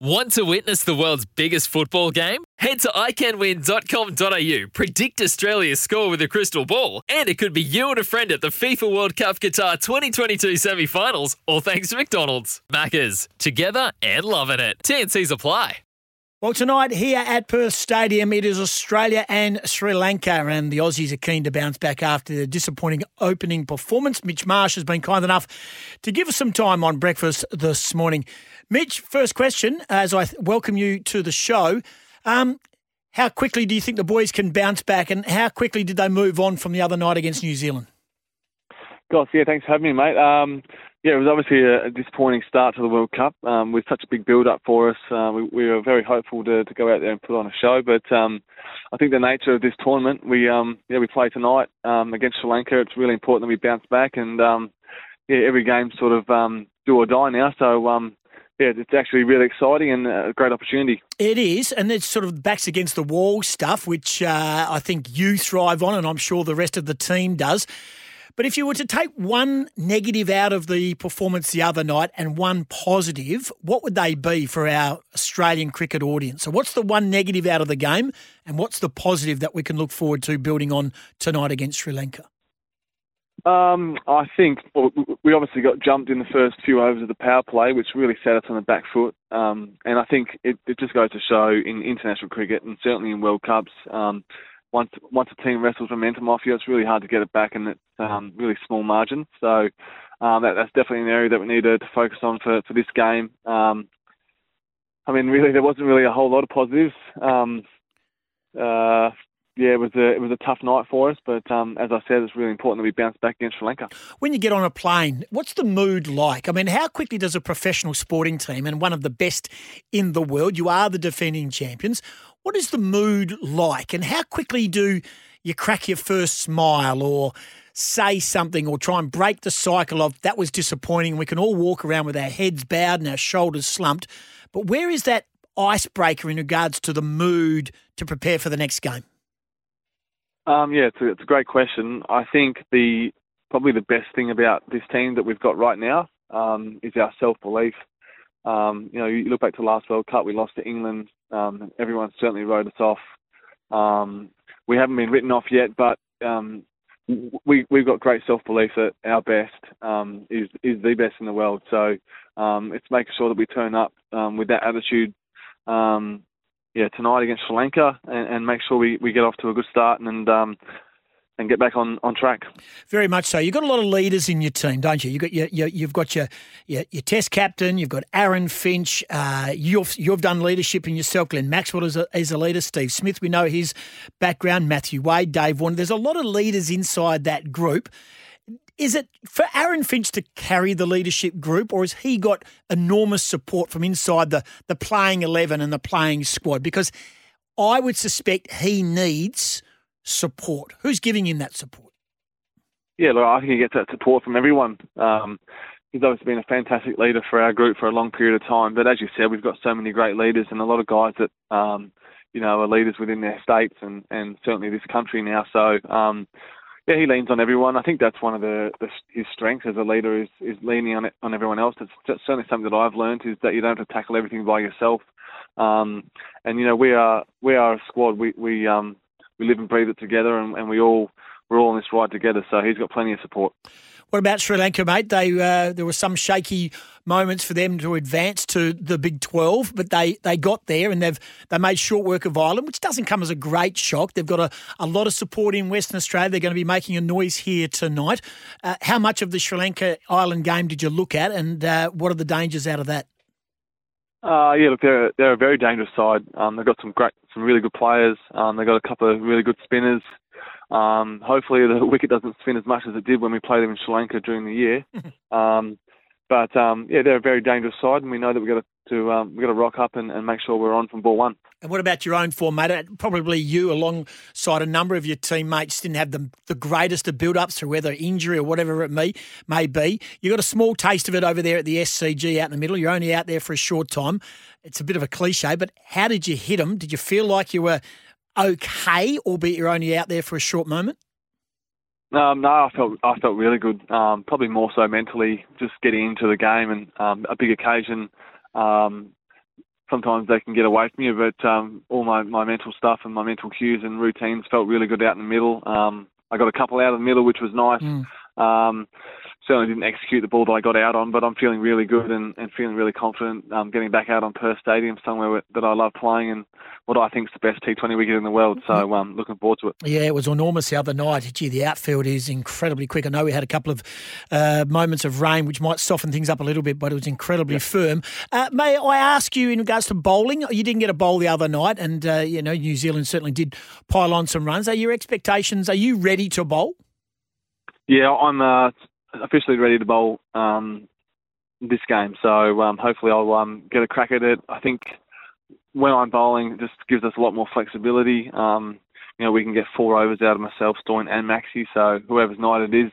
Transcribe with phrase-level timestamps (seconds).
[0.00, 2.42] Want to witness the world's biggest football game?
[2.58, 7.90] Head to iCanWin.com.au, predict Australia's score with a crystal ball, and it could be you
[7.90, 11.96] and a friend at the FIFA World Cup Qatar 2022 semi finals, all thanks to
[11.96, 12.60] McDonald's.
[12.72, 14.78] Maccas, together and loving it.
[14.82, 15.78] TNC's apply.
[16.44, 21.10] Well, tonight here at Perth Stadium, it is Australia and Sri Lanka, and the Aussies
[21.10, 24.22] are keen to bounce back after their disappointing opening performance.
[24.22, 25.46] Mitch Marsh has been kind enough
[26.02, 28.26] to give us some time on breakfast this morning.
[28.70, 31.82] Mitch, first question, as I welcome you to the show.
[32.24, 32.58] Um,
[33.12, 36.08] how quickly do you think the boys can bounce back, and how quickly did they
[36.08, 37.88] move on from the other night against New Zealand?
[39.12, 40.16] Gosh, yeah, thanks for having me, mate.
[40.16, 40.62] Um,
[41.02, 44.06] yeah, it was obviously a, disappointing start to the World Cup um, with such a
[44.10, 44.96] big build-up for us.
[45.10, 47.52] Uh, we, we, were very hopeful to, to, go out there and put on a
[47.60, 48.42] show, but um,
[48.92, 52.38] I think the nature of this tournament, we um, yeah we play tonight um, against
[52.40, 52.80] Sri Lanka.
[52.80, 54.70] It's really important that we bounce back, and um,
[55.28, 56.26] yeah, every game sort of
[56.86, 57.54] do or die now.
[57.58, 57.86] So
[58.58, 61.02] yeah, it's actually really exciting and a great opportunity.
[61.18, 65.16] It is, and it's sort of backs against the wall stuff, which uh, I think
[65.16, 67.66] you thrive on, and I'm sure the rest of the team does.
[68.36, 72.10] But if you were to take one negative out of the performance the other night
[72.16, 76.42] and one positive, what would they be for our Australian cricket audience?
[76.42, 78.12] So, what's the one negative out of the game,
[78.46, 81.92] and what's the positive that we can look forward to building on tonight against Sri
[81.92, 82.24] Lanka?
[83.44, 84.90] Um, I think well,
[85.22, 88.16] we obviously got jumped in the first few overs of the power play, which really
[88.24, 89.14] set us on the back foot.
[89.30, 93.10] Um, and I think it, it, just goes to show in international cricket and certainly
[93.10, 94.24] in World Cups, um,
[94.72, 97.54] once once a team wrestles momentum off you, it's really hard to get it back,
[97.54, 99.26] and it's um, really small margins.
[99.40, 99.68] So
[100.20, 102.72] um, that, that's definitely an area that we need to, to focus on for, for
[102.72, 103.30] this game.
[103.44, 103.88] Um,
[105.06, 106.94] I mean, really, there wasn't really a whole lot of positives.
[107.20, 107.62] Um,
[108.58, 109.10] uh,
[109.56, 112.00] yeah, it was a it was a tough night for us, but um, as I
[112.08, 113.88] said, it's really important that we bounce back against Sri Lanka.
[114.18, 116.48] When you get on a plane, what's the mood like?
[116.48, 119.48] I mean, how quickly does a professional sporting team and one of the best
[119.92, 122.02] in the world, you are the defending champions,
[122.42, 125.00] what is the mood like, and how quickly do
[125.44, 127.32] you crack your first smile or
[127.72, 131.16] say something or try and break the cycle of that was disappointing?
[131.16, 134.08] We can all walk around with our heads bowed and our shoulders slumped.
[134.50, 135.26] But where is that
[135.56, 139.04] icebreaker in regards to the mood to prepare for the next game?
[140.46, 142.02] Um, yeah, it's a, it's a great question.
[142.08, 143.10] I think the
[143.50, 147.12] probably the best thing about this team that we've got right now um, is our
[147.18, 147.74] self belief.
[148.44, 151.08] Um, you know, you look back to last World Cup, we lost to England.
[151.30, 152.98] Um, everyone certainly wrote us off.
[153.70, 154.30] Um,
[154.66, 156.64] we haven't been written off yet, but um,
[157.44, 161.26] we we've got great self belief that our best um, is is the best in
[161.26, 161.62] the world.
[161.70, 161.96] So
[162.36, 165.14] um, it's making sure that we turn up um, with that attitude.
[165.66, 166.22] Um,
[166.74, 169.54] yeah, tonight against Sri Lanka, and, and, make sure we, we get off to a
[169.54, 170.56] good start and, and um,
[171.38, 172.42] and get back on, on track.
[172.88, 173.38] Very much so.
[173.38, 175.10] You've got a lot of leaders in your team, don't you?
[175.10, 176.28] You've got your, your you've got your,
[176.66, 177.76] your, your test captain.
[177.76, 179.02] You've got Aaron Finch.
[179.10, 181.30] Uh, you've you've done leadership in yourself.
[181.30, 182.60] Glenn Maxwell is a, is a leader.
[182.60, 183.74] Steve Smith, we know his
[184.20, 184.68] background.
[184.68, 185.76] Matthew Wade, Dave Warner.
[185.76, 187.88] There's a lot of leaders inside that group.
[188.76, 193.22] Is it for Aaron Finch to carry the leadership group, or has he got enormous
[193.22, 196.62] support from inside the the playing eleven and the playing squad?
[196.62, 196.90] Because
[197.58, 199.62] I would suspect he needs
[200.02, 200.72] support?
[200.80, 201.92] Who's giving him that support?
[202.98, 204.78] Yeah, look, I think he gets that support from everyone.
[204.96, 205.38] Um,
[205.92, 208.74] he's obviously been a fantastic leader for our group for a long period of time.
[208.74, 211.14] But as you said, we've got so many great leaders and a lot of guys
[211.18, 211.92] that um,
[212.32, 215.44] you know are leaders within their states and, and certainly this country now.
[215.52, 216.26] So um,
[216.86, 217.76] yeah, he leans on everyone.
[217.76, 220.96] I think that's one of the, the his strengths as a leader is is leaning
[220.96, 221.74] on it, on everyone else.
[221.80, 221.90] It's
[222.26, 225.00] certainly something that I've learned is that you don't have to tackle everything by yourself.
[225.56, 226.10] Um,
[226.44, 228.18] and you know we are we are a squad.
[228.18, 228.96] We we um,
[229.38, 231.10] we live and breathe it together, and, and we all
[231.48, 232.44] we're all in this ride together.
[232.50, 233.54] So he's got plenty of support.
[234.10, 235.08] What about Sri Lanka, mate?
[235.08, 236.72] They uh, there were some shaky
[237.04, 241.02] moments for them to advance to the Big Twelve, but they, they got there and
[241.02, 241.18] they've
[241.48, 244.14] they made short work of Ireland, which doesn't come as a great shock.
[244.14, 246.30] They've got a, a lot of support in Western Australia.
[246.30, 248.20] They're going to be making a noise here tonight.
[248.62, 251.90] Uh, how much of the Sri Lanka Ireland game did you look at, and uh,
[251.90, 253.06] what are the dangers out of that?
[254.22, 256.22] Uh, yeah, look, they're they're a very dangerous side.
[256.34, 258.16] Um, they've got some great, some really good players.
[258.32, 260.02] Um, they've got a couple of really good spinners.
[260.70, 263.70] Um, hopefully the wicket doesn't spin as much as it did when we played them
[263.70, 264.84] in Sri Lanka during the year.
[265.30, 265.78] um,
[266.28, 269.12] but um, yeah, they're a very dangerous side, and we know that we've got to
[269.12, 271.36] um, we've got to rock up and, and, make sure we're on from ball one.
[271.62, 272.86] And what about your own form, mate?
[272.98, 277.54] Probably you, alongside a number of your teammates, didn't have the, the greatest of build-ups
[277.54, 279.14] through whether injury or whatever it may,
[279.48, 280.00] may be.
[280.20, 282.56] You got a small taste of it over there at the SCG out in the
[282.58, 282.76] middle.
[282.76, 284.20] You're only out there for a short time.
[284.62, 286.76] It's a bit of a cliche, but how did you hit them?
[286.76, 287.80] Did you feel like you were
[288.38, 290.98] okay, albeit you're only out there for a short moment?
[292.12, 293.90] Um, no, I felt I felt really good.
[293.90, 298.08] Um, probably more so mentally, just getting into the game and um, a big occasion
[298.54, 299.10] um,
[299.90, 303.14] sometimes they can get away from you, but um, all my, my mental stuff and
[303.14, 305.62] my mental cues and routines felt really good out in the middle.
[305.66, 307.82] Um, I got a couple out of the middle, which was nice.
[307.82, 308.86] Mm.
[309.46, 312.10] Certainly didn't execute the ball that I got out on, but I'm feeling really good
[312.10, 315.74] and, and feeling really confident um, getting back out on Perth Stadium, somewhere that I
[315.74, 316.44] love playing and
[316.86, 318.60] what I think is the best T20 wicket in the world.
[318.66, 319.76] So um, looking forward to it.
[319.84, 321.30] Yeah, it was enormous the other night.
[321.34, 323.06] Gee, the outfield is incredibly quick.
[323.06, 323.82] I know we had a couple of
[324.30, 327.06] uh, moments of rain, which might soften things up a little bit, but it was
[327.06, 328.02] incredibly firm.
[328.32, 330.44] Uh, may I ask you in regards to bowling?
[330.50, 333.32] You didn't get a bowl the other night, and uh, you know New Zealand certainly
[333.32, 333.56] did
[333.88, 334.68] pile on some runs.
[334.68, 335.68] Are your expectations?
[335.68, 336.74] Are you ready to bowl?
[337.86, 338.70] Yeah, I'm uh,
[339.22, 340.88] officially ready to bowl um,
[341.60, 342.14] this game.
[342.22, 344.40] So um, hopefully I'll um, get a crack at it.
[344.48, 344.82] I think
[345.72, 348.30] when I'm bowling, it just gives us a lot more flexibility.
[348.32, 348.78] Um,
[349.18, 351.64] you know, we can get four overs out of myself, Stoin, and Maxi.
[351.72, 352.92] So whoever's night it is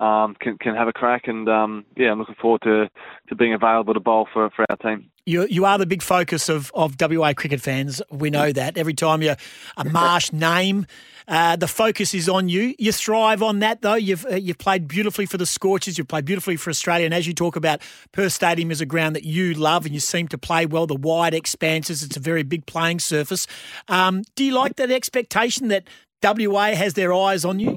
[0.00, 1.28] um, can can have a crack.
[1.28, 2.88] And um, yeah, I'm looking forward to,
[3.28, 5.10] to being available to bowl for for our team.
[5.28, 8.00] You, you are the big focus of, of WA cricket fans.
[8.10, 8.78] We know that.
[8.78, 9.36] Every time you're
[9.76, 10.86] a Marsh name,
[11.28, 12.74] uh, the focus is on you.
[12.78, 13.96] You thrive on that, though.
[13.96, 15.98] You've uh, you've played beautifully for the Scorchers.
[15.98, 17.04] You've played beautifully for Australia.
[17.04, 20.00] And as you talk about, Perth Stadium is a ground that you love, and you
[20.00, 20.86] seem to play well.
[20.86, 22.02] The wide expanses.
[22.02, 23.46] It's a very big playing surface.
[23.88, 25.84] Um, do you like that expectation that
[26.22, 27.76] WA has their eyes on you?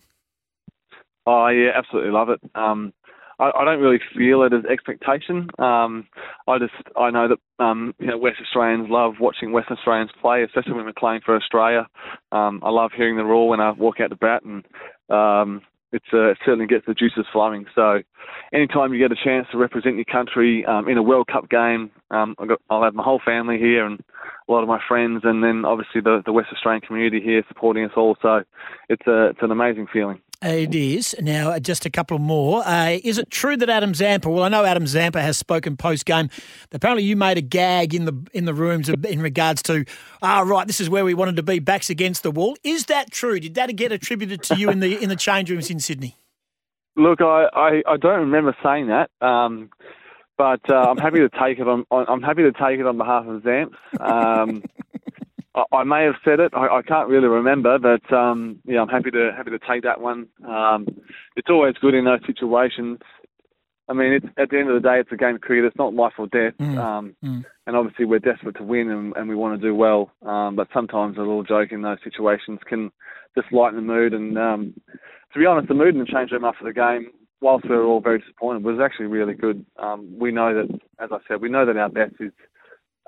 [1.26, 2.40] Oh yeah, absolutely love it.
[2.56, 2.94] Um,
[3.40, 5.48] I, I, don't really feel it as expectation.
[5.60, 6.08] Um,
[6.48, 10.44] I just I know that um, you know West Australians love watching West Australians play,
[10.44, 11.88] especially when we're playing for Australia.
[12.32, 14.66] Um, I love hearing the roar when I walk out to bat, and
[15.10, 17.66] um, it's, uh, it certainly gets the juices flowing.
[17.76, 18.02] So,
[18.54, 21.92] anytime you get a chance to represent your country um, in a World Cup game,
[22.12, 22.36] um,
[22.70, 24.02] I'll have my whole family here and
[24.48, 27.84] a lot of my friends, and then obviously the, the West Australian community here supporting
[27.84, 28.16] us all.
[28.22, 28.44] So,
[28.88, 30.22] it's a, it's an amazing feeling.
[30.44, 31.16] It is.
[31.22, 32.64] Now, just a couple more.
[32.66, 36.06] Uh, is it true that Adam Zampa, well, I know Adam Zampa has spoken post
[36.06, 36.32] game.
[36.72, 39.86] Apparently, you made a gag in the in the rooms in regards to,
[40.24, 42.58] ah, right, this is where we wanted to be, backs against the wall.
[42.64, 43.40] Is that true?
[43.40, 46.18] Did that get attributed to you in the in the change rooms in Sydney?
[46.96, 49.12] Look, I, I, I don't remember saying that.
[49.22, 49.70] Um,
[50.38, 52.98] but uh, I'm happy to take it on, on, I'm happy to take it on
[52.98, 53.76] behalf of Zamps.
[54.00, 54.64] Um,
[55.56, 56.54] I, may have said it.
[56.54, 60.00] I, I can't really remember, but um, yeah, I'm happy to happy to take that
[60.00, 60.28] one.
[60.48, 60.88] Um,
[61.36, 63.00] it's always good in those situations.
[63.90, 65.66] I mean, it's, at the end of the day, it's a game of cricket.
[65.66, 66.54] It's not life or death.
[66.62, 66.78] Mm.
[66.78, 67.44] Um, mm.
[67.68, 70.12] And obviously, we're desperate to win and, and we want to do well.
[70.26, 72.90] Um, but sometimes a little joke in those situations can
[73.38, 74.14] just lighten the mood.
[74.14, 74.74] And um,
[75.34, 77.12] to be honest, the mood in the change room after the game,
[77.42, 79.66] whilst we were all very disappointed, was actually really good.
[79.78, 82.32] Um, we know that, as I said, we know that our best is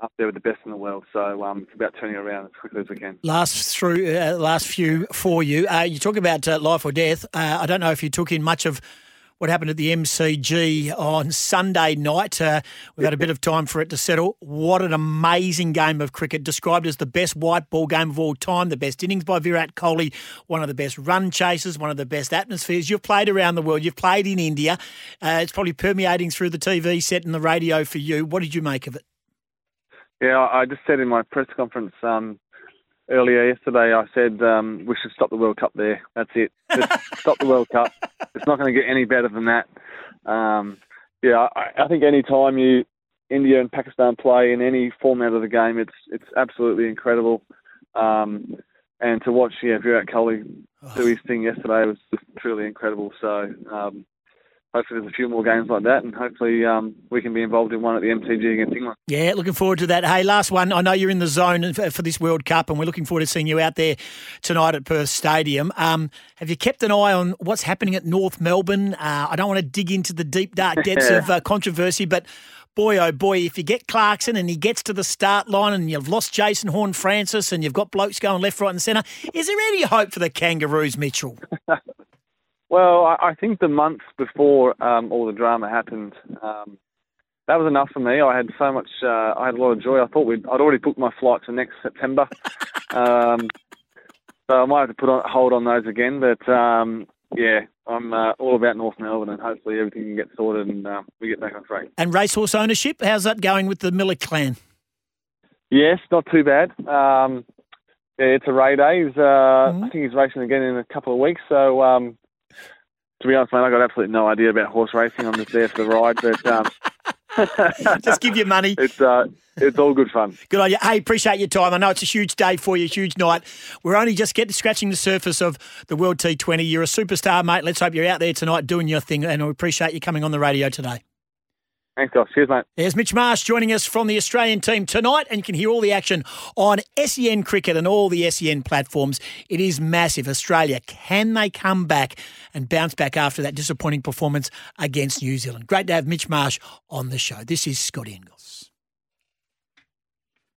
[0.02, 1.04] up there with the best in the world.
[1.14, 3.20] So um, it's about turning around as quickly as we can.
[3.24, 5.68] Last through, uh, last few for you.
[5.68, 7.26] Uh, you talk about uh, life or death.
[7.34, 8.82] Uh, I don't know if you took in much of
[9.44, 12.40] what happened at the MCG on Sunday night.
[12.40, 12.62] Uh,
[12.96, 14.38] we've had a bit of time for it to settle.
[14.40, 18.36] What an amazing game of cricket, described as the best white ball game of all
[18.36, 20.14] time, the best innings by Virat Kohli,
[20.48, 22.90] one of the best run chases, one of the best atmospheres.
[22.90, 24.78] You've played around the world, you've played in India.
[25.22, 28.26] Uh, it's probably permeating through the TV set and the radio for you.
[28.26, 29.04] What did you make of it?
[30.24, 32.40] Yeah, I just said in my press conference um,
[33.10, 36.02] earlier yesterday, I said um, we should stop the World Cup there.
[36.16, 36.54] That's it.
[36.74, 36.90] Just
[37.20, 37.92] stop the World Cup.
[38.34, 39.68] It's not going to get any better than that.
[40.26, 40.78] Um,
[41.22, 42.86] yeah, I, I think any time you
[43.30, 47.42] India and Pakistan play in any format of the game, it's it's absolutely incredible.
[47.94, 48.56] Um,
[49.02, 50.46] and to watch yeah, Virat Kohli
[50.96, 53.12] do his thing yesterday was just truly incredible.
[53.20, 54.06] So um,
[54.74, 57.74] hopefully there's a few more games like that, and hopefully um, we can be involved
[57.74, 58.98] in one at the MCG against England.
[59.08, 60.04] Yeah, looking forward to that.
[60.04, 60.74] Hey, last one.
[60.74, 63.28] I know you're in the zone for this World Cup, and we're looking forward to
[63.28, 63.96] seeing you out there
[64.42, 65.72] tonight at Perth Stadium.
[65.78, 68.96] Um, have you kept an eye on what's happening at North Melbourne?
[68.96, 72.26] Uh, I don't want to dig into the deep dark depths of uh, controversy, but
[72.76, 75.92] boy, oh boy, if you get Clarkson and he gets to the start line and
[75.92, 79.04] you've lost Jason Horne-Francis and you've got blokes going left, right, and centre,
[79.34, 81.38] is there any hope for the Kangaroos, Mitchell?
[82.74, 86.80] Well, I, I think the months before um, all the drama happened, um,
[87.48, 88.20] that was enough for me.
[88.20, 90.02] I had so much, uh, I had a lot of joy.
[90.02, 92.28] I thought we'd, I'd already booked my flight for next September.
[92.90, 93.42] um,
[94.50, 96.20] so I might have to put on hold on those again.
[96.20, 100.68] But um, yeah, I'm uh, all about North Melbourne, and hopefully everything can get sorted
[100.68, 101.90] and uh, we get back on track.
[102.00, 104.58] And racehorse ownership, how's that going with the Miller clan?
[105.70, 106.72] Yes, not too bad.
[106.88, 107.46] Um,
[108.18, 109.06] yeah, it's a Ray Day.
[109.06, 109.84] He's, uh, mm-hmm.
[109.84, 111.42] I think he's racing again in a couple of weeks.
[111.48, 112.18] So, um,
[113.24, 115.26] to be honest, man, I got absolutely no idea about horse racing.
[115.26, 116.70] I'm just there for the ride, but um,
[118.02, 118.76] Just give you money.
[118.78, 119.26] It's uh,
[119.58, 120.38] it's all good fun.
[120.50, 120.78] Good on you.
[120.82, 121.74] Hey, appreciate your time.
[121.74, 123.44] I know it's a huge day for you, huge night.
[123.84, 126.70] We're only just getting scratching the surface of the World T20.
[126.70, 127.64] You're a superstar, mate.
[127.64, 130.32] Let's hope you're out there tonight doing your thing, and we appreciate you coming on
[130.32, 131.02] the radio today.
[131.96, 132.30] Thanks, Josh.
[132.34, 132.64] Cheers, mate.
[132.76, 135.80] There's Mitch Marsh joining us from the Australian team tonight, and you can hear all
[135.80, 136.24] the action
[136.56, 139.20] on SEN Cricket and all the SEN platforms.
[139.48, 140.28] It is massive.
[140.28, 142.16] Australia, can they come back
[142.52, 145.68] and bounce back after that disappointing performance against New Zealand?
[145.68, 146.60] Great to have Mitch Marsh
[146.90, 147.44] on the show.
[147.44, 148.26] This is Scotty and